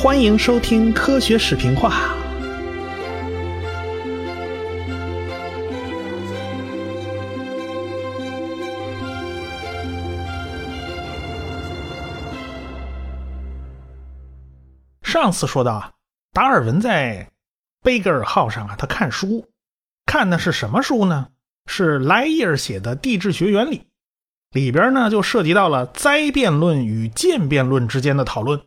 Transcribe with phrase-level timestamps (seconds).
[0.00, 2.14] 欢迎收听科学视频化。
[15.02, 15.92] 上次说到啊，
[16.32, 17.28] 达尔文在
[17.82, 19.48] 贝格尔号上啊，他看书，
[20.06, 21.26] 看的是什么书呢？
[21.66, 23.78] 是莱伊尔写的《地质学原理》，
[24.52, 28.62] 里边呢就涉及到了灾变论与渐变论之间的讨论。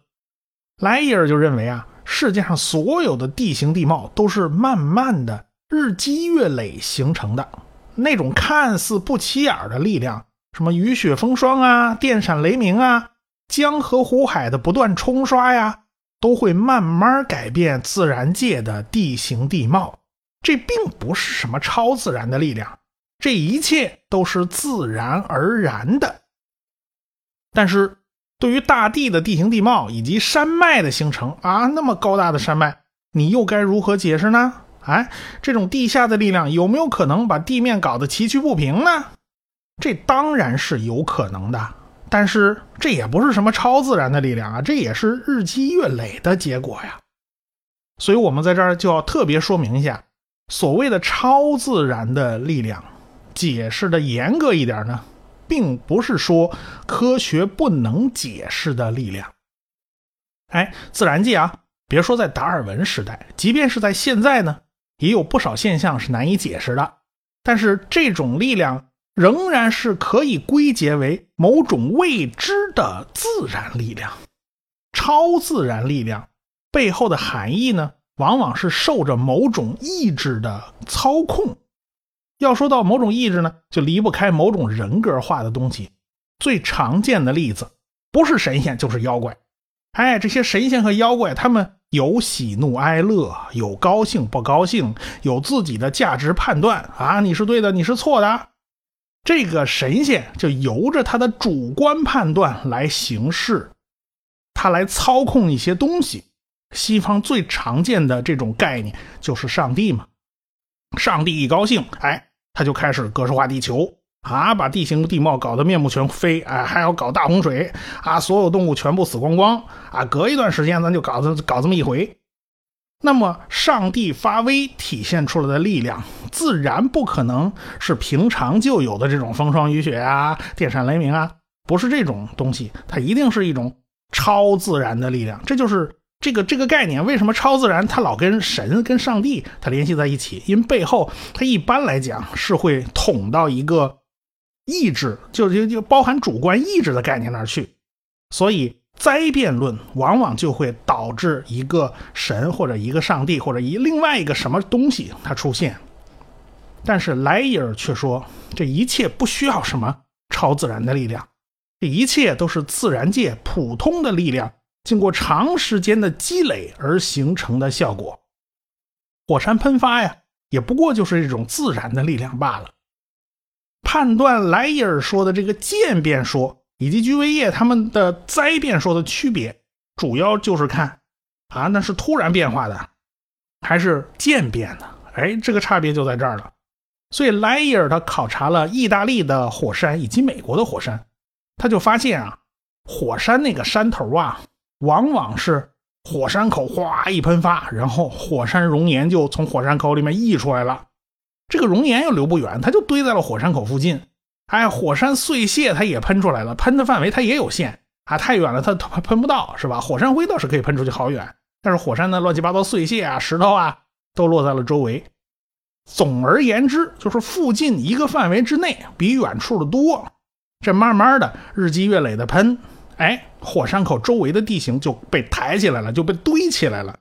[0.81, 7.47] 莱伊尔就认为啊，世界上所有的地形地貌都是慢慢的日积月累形成的，
[7.93, 10.25] 那种看似不起眼的力量，
[10.57, 13.11] 什么雨雪风霜啊、电闪雷鸣啊、
[13.47, 15.83] 江河湖海的不断冲刷呀，
[16.19, 19.99] 都会慢慢改变自然界的地形地貌。
[20.41, 22.79] 这并不是什么超自然的力量，
[23.19, 26.21] 这一切都是自然而然的。
[27.51, 27.99] 但是。
[28.41, 32.79] 对于大地的地形地貌以及山脉的形成啊，那么高大的山脉，
[33.11, 34.53] 你又该如何解释呢？
[34.83, 35.11] 哎，
[35.43, 39.05] 这种地下的力量有没有可能把地面搞得崎岖不平呢？
[39.79, 41.75] 这当然是有可能的，
[42.09, 46.97] 但是这也不是什么超自然的力量啊，这也是日积月累的结果呀。
[47.99, 50.03] 所以我们在这儿就要特别说明一下，
[50.47, 52.83] 所谓的超自然的力量，
[53.35, 55.01] 解释的严格一点呢。
[55.51, 56.55] 并不是说
[56.87, 59.33] 科学不能解释的力量。
[60.47, 61.53] 哎，自然界啊，
[61.89, 64.61] 别说在达尔文时代，即便是在现在呢，
[64.99, 66.99] 也有不少现象是难以解释的。
[67.43, 74.13] 但是这种力量仍然是可以归结为某种未知的自然力量。
[74.93, 76.29] 超自然力量
[76.71, 81.57] 背后的含义呢，往往是受着某种意志的操控。
[82.41, 85.91] 要说到某种意志呢，就离不开某种人格化的东西。
[86.39, 87.69] 最常见的例子，
[88.11, 89.37] 不是神仙就是妖怪。
[89.91, 98.47] 哎，这些神仙和妖怪，他们有喜怒哀乐，有高兴不高兴，有自己的价值判断啊，你是对的，你是错的。
[99.23, 103.69] 这个神仙就由着他的主观判断来行事，
[104.55, 106.23] 他来操控一些东西。
[106.75, 110.07] 西方最常见的这种概念就是上帝嘛，
[110.97, 112.29] 上帝一高兴，哎。
[112.53, 117.71] 他就开始格式化地球啊，把地形地貌搞得面目全非，哎，还要搞大洪水
[118.03, 122.17] 啊，所有动物全部死光光啊，隔一段时间咱就搞这搞这么一回。
[123.03, 131.31] 那么，上帝发威体现出来的力量，自然不可能是平常就有的这种风霜雨雪啊、电闪雷鸣啊，
[131.67, 133.75] 不是这种东西，它一定是一种
[134.11, 135.89] 超自然的力量，这就是。
[136.21, 137.85] 这个这个概念为什么超自然？
[137.87, 143.97] 它老跟神、跟上帝它联系在一起，因为背后它一般来讲是会捅到一个
[144.65, 147.75] 意志，就就就包含主观意志的概念那儿去。
[148.29, 155.75] 所以灾变论往往就会导致一个神或者一个上帝或者一另外一个什么东西它出现。
[156.85, 159.97] 但是莱伊尔却说，这一切不需要什么
[160.29, 161.27] 超自然的力量，
[161.79, 164.53] 这一切都是自然界普通的力量。
[164.83, 168.19] 经过长时间的积累而形成的效果，
[169.27, 170.17] 火山喷发呀，
[170.49, 172.71] 也不过就是一种自然的力量罢了。
[173.83, 179.61] 判断莱伊尔说的这个渐变说以及居维叶他们的灾变说的区别，
[179.95, 181.01] 主要就是看
[181.49, 182.89] 啊，那是突然变化的，
[183.61, 184.89] 还是渐变的？
[185.13, 186.53] 哎，这个差别就在这儿了。
[187.11, 191.05] 所以莱伊尔他考察了意大利的火山以及美国的火山，
[191.57, 192.39] 他就发现啊，
[192.85, 194.41] 火山那个山头啊。
[194.81, 195.71] 往往是
[196.03, 200.85] 火山口哗一喷发，然后火山熔岩就从火山口里面溢出来了。
[201.47, 204.01] 这个熔岩又流不远，它就堆在了火山口附近。
[204.47, 209.79] 哎，火山碎屑它也喷出来了，喷的范围它也有限啊，太远了它它喷不到，是吧？
[209.79, 213.79] 火山灰倒是可以喷出去好远，但是火山的乱七八糟碎屑啊、石头啊
[214.15, 215.03] 都落在了周围。
[215.85, 220.11] 总而言之，就是附近一个范围之内比远处的多。
[220.63, 222.57] 这慢慢的日积月累的喷。
[222.97, 226.97] 哎，火山口周围的地形就被抬起来了，就被堆起来了。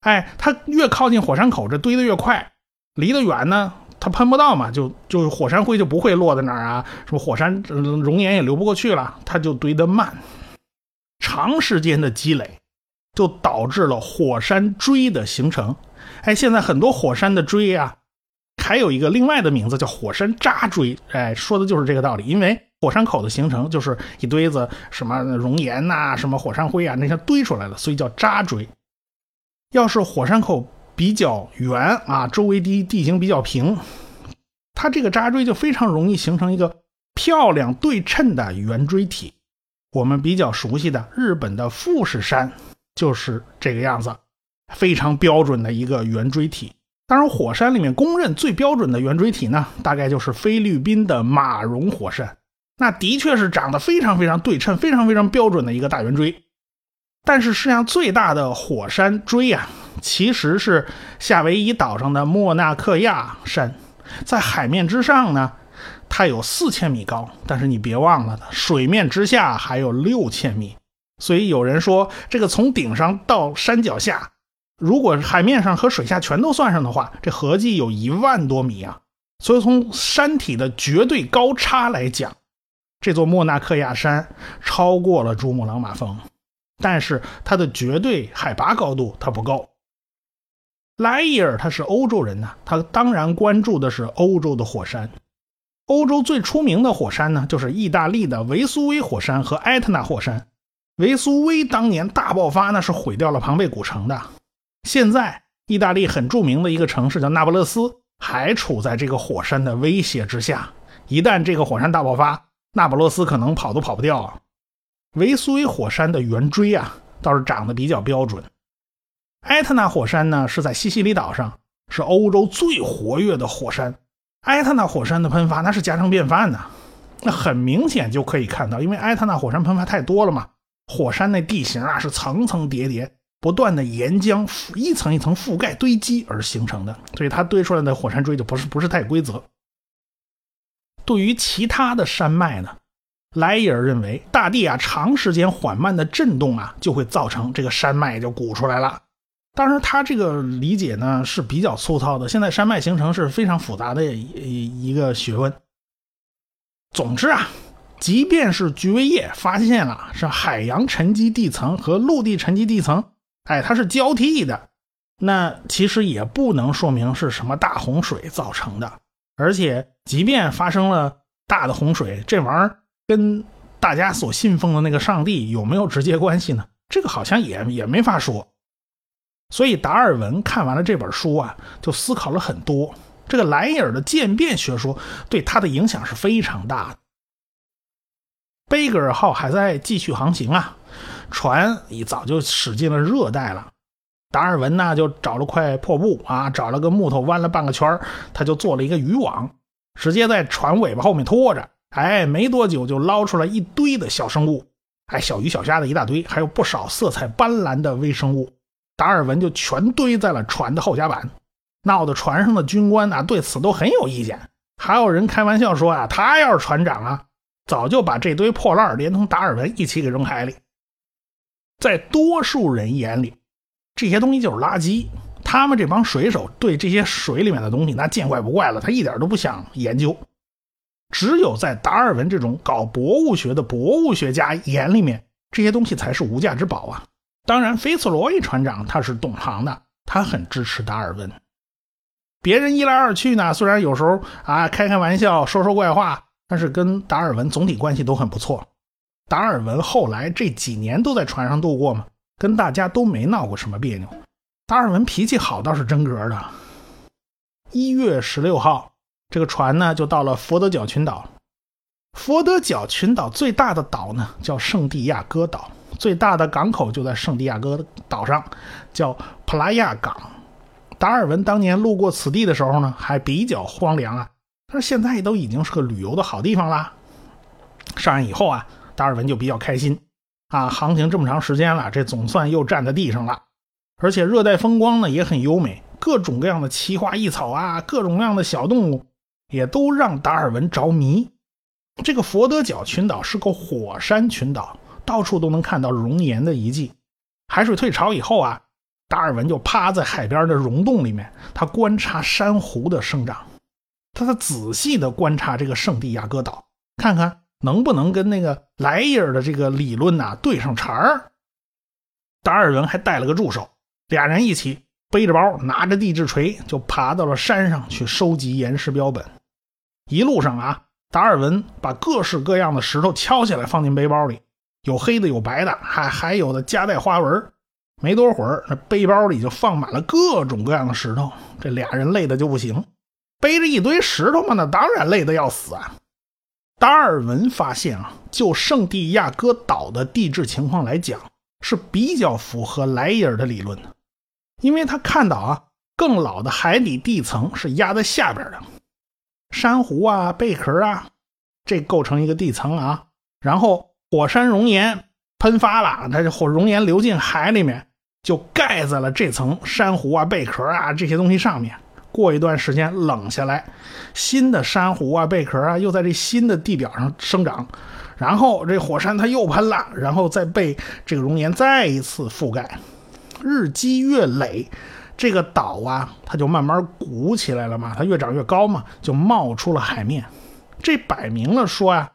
[0.00, 2.36] 哎，它越靠近火山口，这堆得越快；
[2.94, 10.18] 离得远呢，它喷不到嘛，就就火山灰就不会落在那儿啊，什么火山熔岩也流不过去了，它就堆得慢。
[11.20, 12.58] 长时间的积累，
[13.14, 15.74] 就导致了火山锥的形成。
[16.22, 17.96] 哎，现在很多火山的锥啊，
[18.62, 20.98] 还有一个另外的名字叫火山渣锥。
[21.12, 22.60] 哎，说的就是这个道理，因为。
[22.84, 28.68] 火山口的形成就是一堆子什么熔岩呐，什么火山灰啊，那些堆出来的，所以叫渣锥。
[29.72, 33.74] 要是火山口比较圆啊，周围地地形比较平，
[34.74, 36.76] 它这个渣锥就非常容易形成一个
[37.14, 39.32] 漂亮对称的圆锥体。
[39.92, 42.52] 我们比较熟悉的日本的富士山
[42.94, 44.14] 就是这个样子，
[44.74, 46.70] 非常标准的一个圆锥体。
[47.06, 52.36] 当然，火山里面公认最标准的圆锥体呢，大概就是菲律宾的马荣火山。
[52.76, 56.42] 那的确是长得非常非常对称、非常非常标准的一个大圆锥。
[57.24, 59.68] 但是世界上最大的火山锥啊，
[60.02, 60.86] 其实是
[61.18, 63.74] 夏威夷岛上的莫纳克亚山，
[64.26, 65.52] 在海面之上呢，
[66.08, 70.76] 它有四千米高，但是你别忘了，水面之下还有六千米。
[71.18, 74.32] 所以有人说，这个从顶上到山脚下，
[74.76, 79.00] 如果海面上和水下全都算上的话，这合计有一万多米啊。
[79.42, 82.36] 所以从山体的绝对高差来讲，
[83.04, 84.26] 这座莫纳克亚山
[84.62, 86.18] 超过了珠穆朗玛峰。
[86.78, 89.68] 但是它的绝对海拔高度它不够。
[90.96, 95.10] 莱伊尔他是欧洲人呐，他当然关注的是欧洲的火山。
[95.84, 100.46] 欧洲最出名的火山呢，就是意大利的维苏威火山和埃特纳火山。
[100.96, 104.18] 维苏威当年大爆发，那是毁掉了庞贝古城的。
[104.88, 110.70] 现在意大利很著名的一个城市叫那不勒斯，还处在这个火山的威胁之下。
[111.08, 114.34] 一旦这个火山大爆发，那不勒斯可能跑都跑不掉啊。
[115.14, 118.44] 维苏威火山的圆锥啊，倒是长得比较标准。
[119.42, 123.94] 埃特纳火山呢，是在西西里岛上，是欧洲最活跃的火山。
[124.40, 126.66] 埃特纳火山的喷发那是家常便饭呐，
[127.22, 130.48] 那很明显就可以看到，因为埃特纳火山喷发太多了嘛，
[130.86, 139.42] 火山那地形啊是层层叠叠，不断的岩浆一层一层覆盖堆积而形成的，所以它堆出来的火山锥就不是不是太规则。
[141.04, 142.76] 对于其他的山脉呢？
[143.34, 149.02] 莱伊尔认为，大地啊长时间缓慢的震动啊，就会造成这个山脉就鼓出来了。
[149.54, 152.28] 当然，他这个理解呢是比较粗糙的。
[152.28, 155.52] 现在山脉形成是非常复杂的一一个学问。
[156.92, 157.48] 总之啊，
[157.98, 163.02] 即便是菊维叶发现了是海洋沉积地层和陆地沉积地层，
[163.44, 164.68] 哎，它是交替的，
[165.18, 169.00] 那其实也不能说明是什么大洪水造成的。
[169.36, 172.80] 而且，即便发生了大的洪水，这玩意儿。
[173.06, 173.44] 跟
[173.78, 176.66] 大家所信奉的那个上帝有没有直接关系呢？
[176.88, 178.54] 这个好像也也没法说。
[179.50, 182.94] 所以达尔文看完了这本书啊，就思考了很多。
[183.28, 184.98] 这个莱伊尔的渐变学说
[185.28, 186.98] 对他的影响是非常大的。
[188.66, 190.76] 贝格尔号还在继续航行啊，
[191.30, 193.70] 船已早就驶进了热带了。
[194.34, 198.00] 达尔文呢，就找了块破布啊，找了个木头弯了半个圈
[198.32, 199.48] 他就做了一个渔网，
[199.94, 201.70] 直接在船尾巴后面拖着。
[201.90, 204.66] 哎，没多久就捞出来一堆的小生物，
[205.06, 208.50] 哎，小鱼小虾的一大堆，还有不少色彩斑斓的微生物。
[208.96, 211.30] 达尔文就全堆在了船的后甲板，
[211.84, 214.40] 闹得船上的军官啊对此都很有意见。
[214.82, 217.22] 还有人开玩笑说啊，他要是船长啊，
[217.66, 220.56] 早就把这堆破烂连同达尔文一起给扔海里。
[221.78, 223.36] 在多数人眼里，
[223.94, 225.06] 这些东西就是垃圾。
[225.44, 230.16] 他们这帮水手对这些水里面的东西那见怪不怪了，他一点都不想研究。
[231.10, 237.04] 只有在达尔文这种搞博物学的博物学家眼里面，这些东西才是无价之宝啊！
[237.46, 241.30] 当然，菲茨罗伊船长他是懂行的，他很支持达尔文。
[242.42, 248.66] 别人一来二去呢，虽然有时候啊开开玩笑、说说怪话，但是跟达尔文总体关系都很不错。
[249.28, 254.08] 达尔文后来这几年都在船上度过嘛，跟大家都没闹过什么别扭。
[254.66, 256.44] 达尔文脾气好倒是真格的。
[257.72, 258.90] 一月十六号。
[259.30, 261.28] 这个船呢，就到了佛得角群岛。
[262.12, 268.44] 佛得角群岛最大的岛呢，叫圣地亚哥岛，最大的港口就在圣地亚哥岛上，
[268.92, 270.16] 叫普拉亚港。
[271.00, 274.30] 达尔文当年路过此地的时候呢，还比较荒凉啊，
[274.68, 276.92] 但是现在都已经是个旅游的好地方啦。
[277.96, 278.64] 上岸以后啊，
[278.94, 279.98] 达尔文就比较开心
[280.54, 283.42] 啊，航行这么长时间了，这总算又站在地上了，
[283.96, 289.04] 而且热带风光呢也很优美，各种各样的奇花异草啊，各种各样的小动物。
[289.50, 291.30] 也都让达尔文着迷。
[292.02, 296.92] 这个佛得角群岛是个火山群岛，到处都能看到熔岩的遗迹。
[297.46, 298.60] 海水退潮以后啊，
[299.06, 303.46] 达尔文就趴在海边的溶洞里面，他观察珊瑚的生长，
[304.12, 306.64] 他在仔细的观察这个圣地亚哥岛，
[306.96, 311.32] 看看能不能跟那个莱伊尔的这个理论呐对上茬儿。
[312.42, 313.70] 达尔文还带了个助手，
[314.08, 319.24] 俩人一起背着包，拿着地质锤，就爬到了山上去收集岩石标本。
[320.10, 324.42] 一路上啊，达尔文把各式各样的石头敲下来放进背包里，
[324.82, 327.50] 有黑的，有白的，还还有的夹带花纹。
[328.02, 331.32] 没多会儿，那背包里就放满了各种各样的石头。
[331.60, 332.84] 这俩人累的就不行，
[333.40, 335.94] 背着一堆石头嘛，那当然累的要死啊。
[336.78, 341.20] 达尔文发现啊，就圣地亚哥岛的地质情况来讲，
[341.60, 343.94] 是比较符合莱伊尔的理论的，
[344.60, 345.62] 因为他看到啊，
[345.96, 348.60] 更老的海底地层是压在下边的，
[349.50, 351.08] 珊瑚啊、贝壳啊，
[351.64, 353.04] 这构成一个地层啊，
[353.40, 355.04] 然后火山熔岩
[355.38, 357.86] 喷发了，它这火熔岩流进海里面，
[358.22, 361.78] 就盖在了这层珊瑚啊、贝壳啊这些东西上面。
[362.14, 363.64] 过一段时间冷下来，
[364.14, 367.66] 新的珊瑚啊、贝壳啊又在这新的地表上生长，
[368.16, 372.78] 然后这火山它又喷了，然后再被这个熔岩再一次覆盖，
[373.42, 374.70] 日积月累，
[375.16, 380.24] 这个岛啊它就慢慢鼓起来了嘛，它越长越高嘛，就冒出了海面。
[380.80, 382.12] 这摆明了说啊，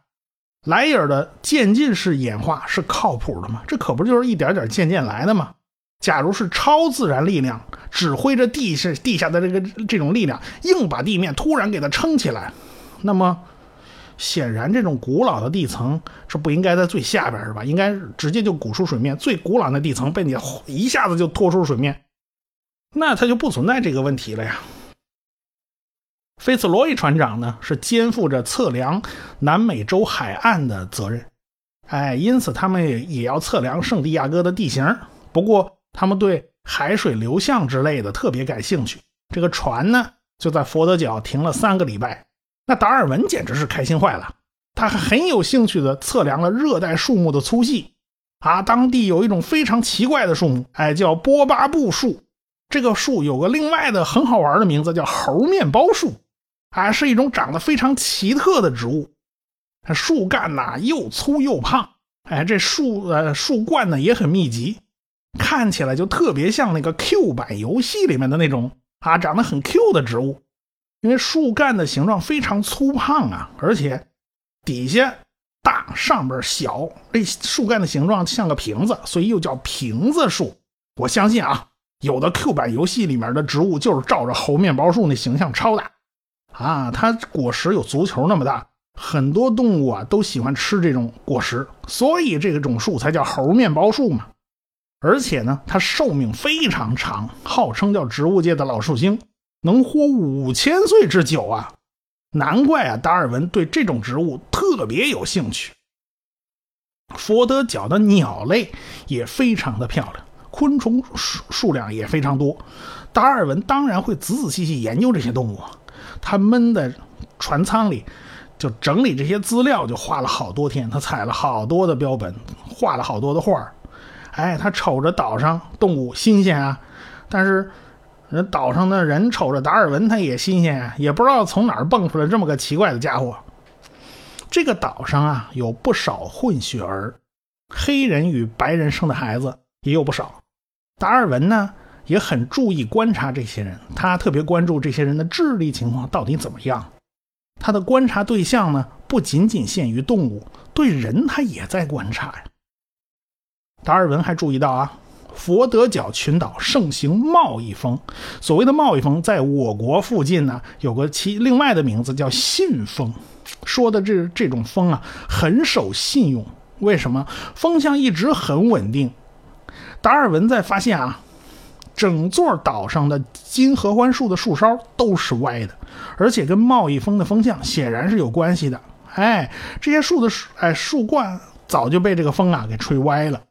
[0.66, 3.64] 莱尔的渐进式演化是靠谱的嘛？
[3.68, 5.56] 这可不就是一点点渐渐来的吗？
[6.00, 12.54] 假如是超自然力量指挥着地下地下的这个这种力量，硬把地面突然给它撑起来，
[13.02, 13.38] 那么
[14.18, 17.66] 显然这种古老的地层是不应该在最下边是吧？
[17.66, 19.18] 应该直接就鼓出水面。
[19.18, 20.36] 最古老的地层被你
[20.68, 22.02] 一下子就拖出水面，
[22.96, 24.58] 那它就不存在这个问题了呀。
[26.42, 29.02] 菲茨罗伊船长呢是肩负着测量
[29.40, 31.26] 南美洲海岸的责任，
[31.88, 34.98] 哎，因此他们也也要测量圣地亚哥的地形。
[35.34, 35.79] 不过。
[36.00, 39.02] 他们对海水流向之类的特别感兴趣。
[39.36, 42.26] 这个船呢，就在佛得角停了三个礼拜。
[42.66, 44.36] 那达尔文简直是开心坏了，
[44.76, 47.96] 他还很有兴趣地测量了热带树木的粗细。
[48.40, 52.24] 啊，当地有一种非常奇怪的树木，哎，叫波巴布树。
[52.70, 56.14] 这个树有个另外的很好玩的名字，叫猴面包树。
[56.70, 59.12] 啊，是一种长得非常奇特的植物。
[59.94, 61.90] 树干呐又粗又胖，
[62.24, 64.78] 哎，这树呃树冠呢也很密集。
[65.38, 70.42] 看起来就特别像那个 Q 版游戏里面的那种啊，长得很 Q 的植物，
[71.02, 74.08] 因为树干的形状非常粗胖啊，而且
[74.66, 75.14] 底下
[75.62, 80.56] 大，上边小，这树干的形状像个瓶子，所以又叫瓶子树。
[80.96, 81.68] 我相信啊，
[82.02, 85.92] 有的 Q 版游戏里面的植物就是照着猴面包树那形象超大
[86.52, 88.68] 啊，它果实有足球那么大，
[89.00, 94.28] 很多动物啊都喜欢吃这种果实，所以这个种树才叫猴面包树嘛。
[95.02, 99.20] 而且呢，它寿命非常长，号称叫植物界的老寿星，
[99.62, 101.74] 能活五千岁之久啊！
[102.32, 105.74] 难怪啊，达尔文对这种植物特别有兴趣。
[107.16, 108.72] 佛得角的鸟类
[109.08, 112.56] 也非常的漂亮，昆虫数数量也非常多。
[113.12, 115.60] 达尔文当然会仔仔细细研究这些动物，
[116.22, 116.94] 他闷在
[117.40, 118.04] 船舱里
[118.58, 120.90] 就整理这些资料，就花了好多天。
[120.90, 122.36] 他采了好多的标本，
[122.68, 123.74] 画了好多的画
[124.32, 126.80] 哎，他瞅着岛上动物新鲜啊，
[127.30, 127.70] 但是
[128.30, 133.38] 人岛上的人瞅着达尔文他也新鲜啊，也不知道从哪儿蹦出来这么个奇怪的家伙。
[134.50, 137.16] 这个岛上啊有不少混血儿，
[137.70, 140.42] 黑人与白人生的孩子也有不少。
[140.98, 141.74] 达尔文呢
[142.06, 146.92] 也很注意观察这些人，他特别关注这些人的智力情况到底怎么样。
[147.60, 152.44] 他的观察对象呢不仅仅限于动物，对人他也在观察呀。
[153.84, 154.92] 达尔文还注意到啊，
[155.34, 157.98] 佛得角群岛盛行贸易风。
[158.42, 163.14] 所谓的贸易风，在我国附近呢，有个其另外的名字叫信风，
[163.64, 166.46] 说的这这种风啊，很守信用。
[166.80, 167.26] 为什么？
[167.56, 169.12] 风向一直很稳定。
[170.02, 171.20] 达尔文在发现啊，
[171.96, 175.74] 整座岛上的金合欢树的树梢都是歪的，
[176.18, 178.80] 而且跟贸易风的风向显然是有关系的。
[179.16, 183.42] 哎，这些树的树哎树冠早就被这个风啊给吹歪了。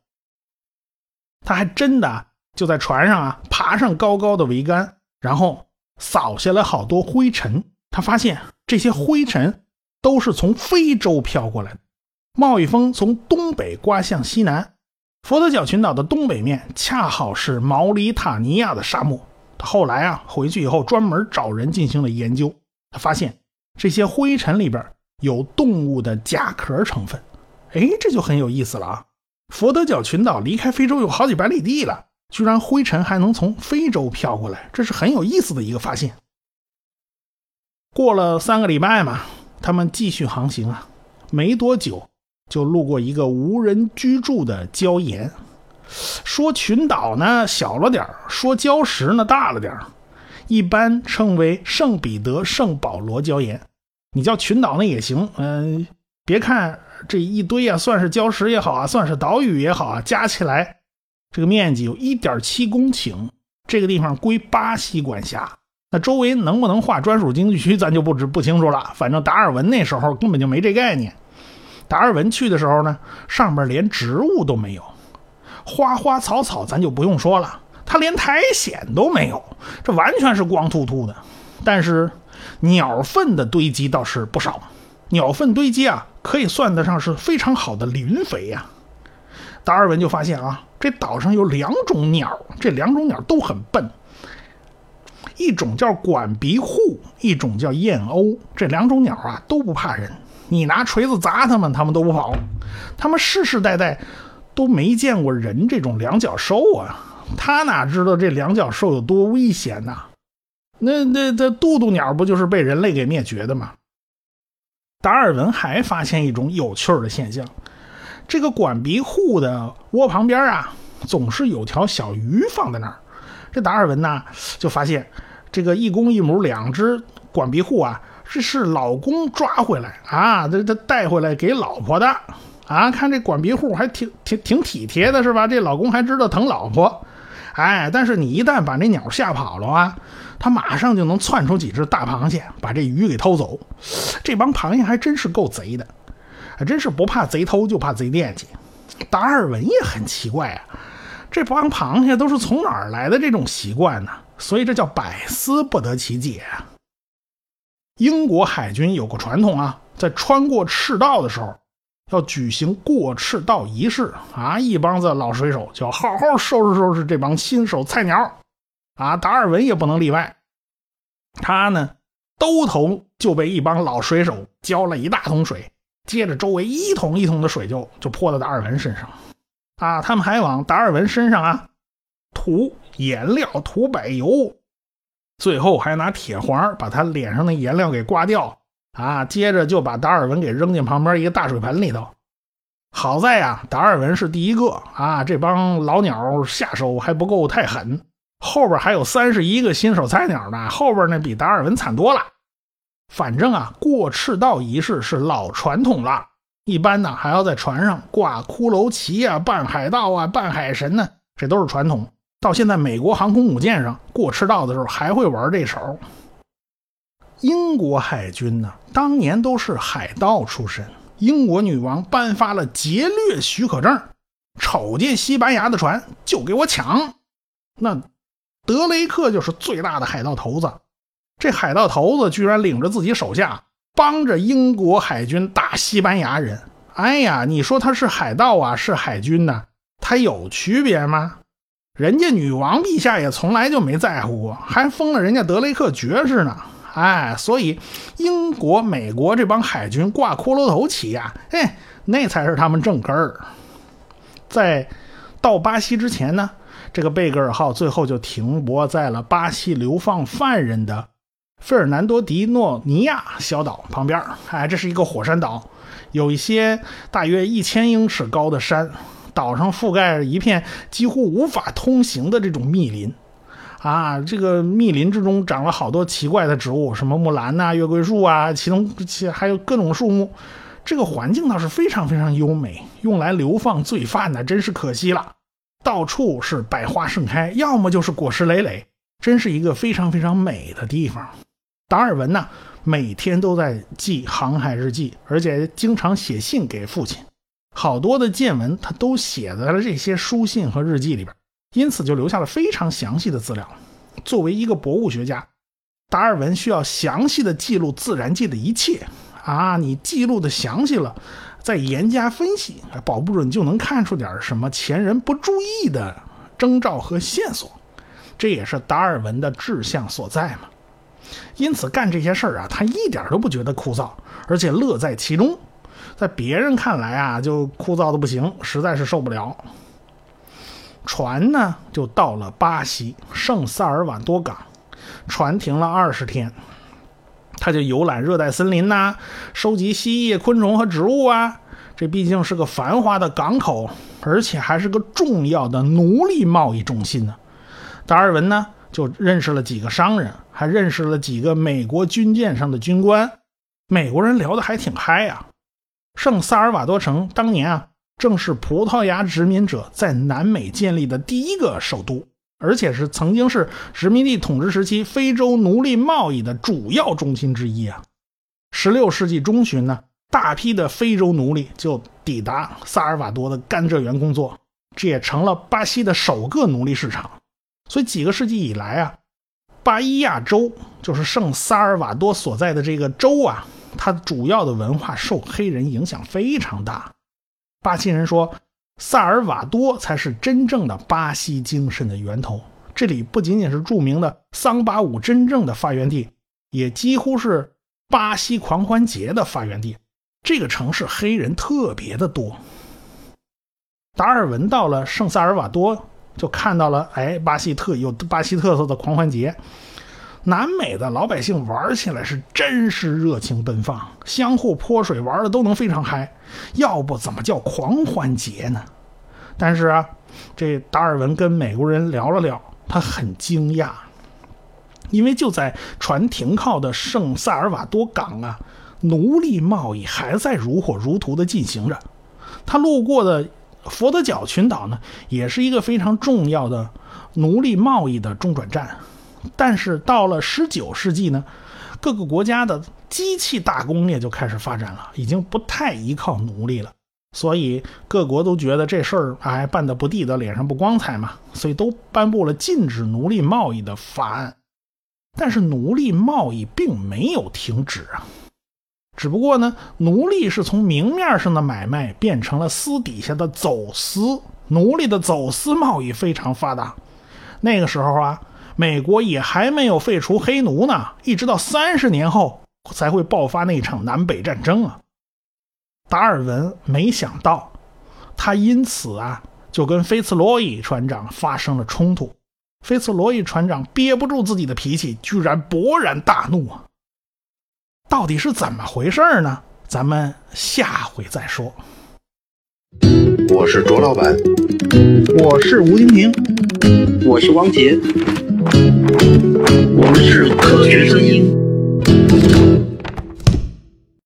[1.48, 5.64] 他还真的就在船上啊，爬上高高的桅杆，然后
[5.98, 7.64] 扫下来好多灰尘。
[7.90, 9.64] 他发现这些灰尘
[10.02, 11.78] 都是从非洲飘过来的，
[12.34, 14.74] 贸易风从东北刮向西南。
[15.26, 19.18] 佛得角群岛的东北面恰好是毛里塔尼亚的沙漠。
[19.56, 22.54] 他后来啊回去以后，专门找人进行了研究。
[22.90, 23.38] 他发现
[23.78, 24.84] 这些灰尘里边
[25.22, 27.18] 有动物的甲壳成分。
[27.72, 29.04] 哎，这就很有意思了啊。
[29.48, 36.14] 佛得角群岛离开非洲有好几百里地了，居然灰尘还能从非洲飘过来，这是很有意思的一个发现。
[37.94, 39.22] 过了三个礼拜嘛，
[39.60, 40.88] 他们继续航行啊，
[41.30, 42.08] 没多久
[42.48, 45.32] 就路过一个无人居住的礁岩。
[45.88, 49.74] 说群岛呢小了点说礁石呢大了点
[50.46, 53.62] 一般称为圣彼得圣保罗礁岩。
[54.12, 55.86] 你叫群岛那也行，嗯，
[56.28, 56.78] 别看。
[57.08, 60.76] 这一堆啊，算是礁石也好啊，算是岛屿也好啊，加起来
[61.30, 63.30] 这个面积有1.7公顷。
[63.66, 65.50] 这个地方归巴西管辖。
[65.90, 68.90] 那周围能不能划专属经济区，咱就不知不清楚了。
[68.94, 71.14] 反正达尔文那时候根本就没这概念。
[71.86, 74.82] 达尔文去的时候呢，上面连植物都没有。
[75.64, 79.42] 花花草草咱就不用说了，它连苔藓都没有，
[79.84, 81.14] 这完全是光秃秃的。
[81.64, 82.10] 但是
[82.60, 84.60] 鸟粪的堆积倒是不少，
[85.10, 88.66] 鸟粪堆积啊，可以算得上是非常好的磷肥呀。
[89.64, 93.90] 达尔文就发现啊，这岛上有两种鸟，这两种鸟都很笨。
[95.36, 98.38] 一种叫管鼻户，一种叫燕鸥。
[98.56, 100.10] 这两种鸟啊都不怕人，
[100.48, 102.34] 你拿锤子砸它们，它们都不跑。
[102.96, 104.00] 它们世世代代
[104.54, 110.04] 都没见过人这种两脚兽啊，它哪知道这两脚兽有多危险呐？
[110.80, 113.72] 那那那渡渡鸟不就是被人类给灭绝的吗？
[115.00, 117.46] 达尔文还发现一种有趣儿的现象，
[118.26, 120.72] 这个管鼻户的窝旁边啊，
[121.06, 122.98] 总是有条小鱼放在那儿。
[123.52, 124.22] 这达尔文呢
[124.58, 125.08] 就发现。
[125.50, 127.00] 这个一公一母两只
[127.32, 132.06] 管鼻户啊，这是老公抓回来啊，这这带回来给老婆的
[132.66, 132.90] 啊。
[132.90, 135.46] 看这管鼻户还挺挺挺体贴的，是吧？
[135.46, 137.06] 这老公还知道疼老婆，
[137.58, 139.96] 哎，但是你一旦把那鸟吓跑了啊，
[140.38, 143.58] 它马上就能窜出几只大螃蟹，把这鱼给偷走。
[144.22, 145.84] 这帮螃蟹还真是够贼的，
[146.56, 148.46] 还真是不怕贼偷，就怕贼惦记。
[149.10, 150.78] 达尔文也很奇怪啊，
[151.32, 154.12] 这帮螃蟹都是从哪儿来的这种习惯呢？
[154.38, 156.64] 所以这叫百思不得其解啊。
[157.96, 161.58] 英国海军有个传统啊，在穿过赤道的时候，
[162.10, 168.38] 要举行过赤道仪式啊，一帮子老水手就好好收拾收拾这帮新手菜鸟
[168.94, 169.16] 啊。
[169.16, 170.36] 达尔文也不能例外，
[171.34, 171.90] 他呢
[172.38, 175.70] 兜头就被一帮老水手浇了一大桶水，
[176.06, 179.08] 接着周围一桶一桶的水就就泼到达尔文身上
[179.76, 181.68] 啊，他们还往达尔文身上啊
[182.34, 182.74] 涂。
[182.96, 184.56] 颜料涂柏油，
[185.36, 188.57] 最后还拿铁环把他脸上的颜料给刮掉
[188.98, 189.24] 啊！
[189.24, 192.08] 接着就把达尔文给扔进旁边一个大水盆里头。
[192.90, 198.00] 好在呀，达尔文是第一个啊，这帮老鸟下手还不够太狠，
[198.40, 202.20] 后边还有三十一个新手菜鸟呢，后边那比达尔文惨多了。
[203.14, 206.26] 反正啊，过赤道仪式是老传统了，
[206.64, 212.06] 一般呢还要在船上挂骷髅旗啊，扮海盗啊，扮海神呢，这都是传统。
[212.40, 215.98] 到现在，美国航空母舰上过赤道的时候还会玩这手。
[217.40, 220.84] 英国海军呢，当年都是海盗出身。
[221.18, 224.00] 英国女王颁发了劫掠许可证，
[224.60, 227.14] 瞅见西班牙的船就给我抢。
[227.80, 228.00] 那
[228.66, 230.72] 德雷克就是最大的海盗头子，
[231.38, 236.60] 这海盗头子居然领着自己手下帮着英国海军打西班牙人。
[236.94, 239.64] 哎呀，你说他是海盗啊，是海军呢？
[240.00, 241.38] 他有区别吗？
[241.96, 246.56] 人家女王陛下也从来就没在乎过，还封了人家德雷克爵士呢。
[246.98, 247.78] 哎，所以
[248.16, 253.38] 英国、美国这帮海军挂骷髅头旗呀，哎，那才是他们正根儿。
[254.48, 254.88] 在
[255.40, 256.50] 到巴西之前呢，
[256.92, 261.08] 这个贝格尔号最后就停泊在了巴西流放犯人的
[261.62, 264.20] 费尔南多·迪诺尼亚小岛旁边。
[264.50, 265.68] 哎，这是一个火山岛，
[266.10, 266.80] 有一些
[267.10, 268.90] 大约一千英尺高的山。
[269.34, 273.14] 岛上覆盖着一片几乎无法通行的这种密林，
[273.78, 280.32] 啊，这个密林之中长了好多奇怪的植物，什么木兰呐、月桂树啊，其中其还有各种树木。
[280.84, 285.32] 这个环境倒是非常非常优美，用来流放罪犯呢，真是可惜了。
[285.84, 288.86] 到处是百花盛开，要么就是果实累累，
[289.22, 291.28] 真是一个非常非常美的地方。
[291.88, 292.48] 达尔文呢，
[292.84, 297.22] 每天都在记航海日记，而且经常写信给父亲。
[297.74, 301.34] 好多的见闻，他都写在了这些书信和日记里边，
[301.74, 303.68] 因此就留下了非常详细的资料。
[304.24, 305.46] 作为一个博物学家，
[306.08, 309.06] 达尔文需要详细的记录自然界的一切
[309.44, 309.76] 啊！
[309.76, 311.14] 你记录的详细了，
[311.62, 316.16] 再严加分析，保不准就能看出点什么前人不注意的
[316.56, 317.70] 征兆和线索。
[318.36, 320.68] 这也是达尔文的志向所在嘛。
[321.56, 324.10] 因此干这些事儿啊，他一点都不觉得枯燥，
[324.46, 325.58] 而且乐在其中。
[326.16, 329.56] 在别人看来啊，就枯燥的不行，实在是受不了。
[331.04, 334.56] 船呢，就到了巴西圣萨尔瓦多港，
[335.26, 336.52] 船停了二十天，
[337.58, 339.16] 他就游览热带森林呐，
[339.54, 341.60] 收集蜥蜴、昆虫和植物啊。
[341.96, 347.34] 这毕竟是个繁华的港口，而且还是个重要的奴隶贸易中心呢。
[348.06, 353.32] 达尔文呢，就认识了几个商人，还认识了几个美国军舰上的军官。
[353.88, 355.46] 美国人聊得还挺嗨呀。
[356.14, 362.26] 圣萨尔瓦多城当年啊，正是葡萄牙殖民者在南美建立的第一个首都，
[362.58, 368.02] 而且是曾经是殖民地统治时期非洲奴隶贸易的主要中心之一啊。
[368.72, 370.00] 十六世纪中旬呢，
[370.30, 374.58] 大批的非洲奴隶就抵达萨尔瓦多的甘蔗园工作，
[374.96, 377.30] 这也成了巴西的首个奴隶市场。
[377.88, 379.14] 所以几个世纪以来啊，
[379.84, 383.64] 巴伊亚州就是圣萨尔瓦多所在的这个州啊，
[383.96, 387.12] 它主要的文化受黑人影响非常大。
[387.80, 388.54] 巴西人说，
[388.98, 392.60] 萨尔瓦多才是真正的巴西精神的源头。
[392.94, 396.28] 这里不仅仅是著名的桑巴舞真正的发源地，
[396.70, 397.72] 也几乎是
[398.08, 399.96] 巴西狂欢节的发源地。
[400.42, 402.56] 这个城市黑人特别的多。
[404.16, 409.54] 达尔文到了圣萨尔瓦多，就看到了，哎，巴西特有巴西特色的狂欢节。
[410.44, 416.32] 南美的老百姓玩起来是真是热情奔放，相互泼水，玩的都能非常嗨。
[416.74, 418.82] 要不怎么叫狂欢节呢？
[419.56, 420.08] 但是啊，
[420.56, 422.60] 这达尔文跟美国人聊了聊。
[422.90, 423.90] 他很惊讶，
[425.10, 428.58] 因为就在船停靠的圣萨尔瓦多港啊，
[429.00, 431.98] 奴隶贸易还在如火如荼地进行着。
[432.64, 433.46] 他路过的
[433.84, 434.98] 佛得角群岛呢，
[435.28, 436.88] 也是一个非常重要的
[437.34, 438.96] 奴隶贸易的中转站。
[439.56, 441.44] 但是到了十九世纪呢，
[442.00, 446.92] 各个国家的机器大工业就开始发展了，已经不太依靠奴隶了。
[447.36, 454.56] 所以各国都觉得这事儿哎办得不地道，脸上不光彩嘛，所以都颁布了禁止奴隶贸易的法案。
[455.36, 458.26] 但是奴隶贸易并没有停止啊，
[459.16, 466.94] 只不过呢，奴隶是从明面上的买卖变成了私底下的走私，奴隶的走私贸易非常发达。
[467.60, 468.40] 那个时候啊，
[468.80, 472.60] 美国也还没有废除黑奴呢，一直到三十年后
[472.94, 475.00] 才会爆发那场南北战争啊。
[476.08, 477.72] 达尔文没想到，
[478.36, 482.32] 他因此啊就跟菲茨罗伊船长发生了冲突。
[482.86, 486.84] 菲茨罗伊船长憋不住自己的脾气，居然勃然大怒啊！
[488.08, 489.60] 到底是怎么回事呢？
[489.88, 491.74] 咱们下回再说。
[493.52, 494.36] 我是卓老板，
[495.42, 496.32] 我是吴金平，
[497.26, 497.98] 我是王杰，
[499.96, 502.87] 我们是科学声音。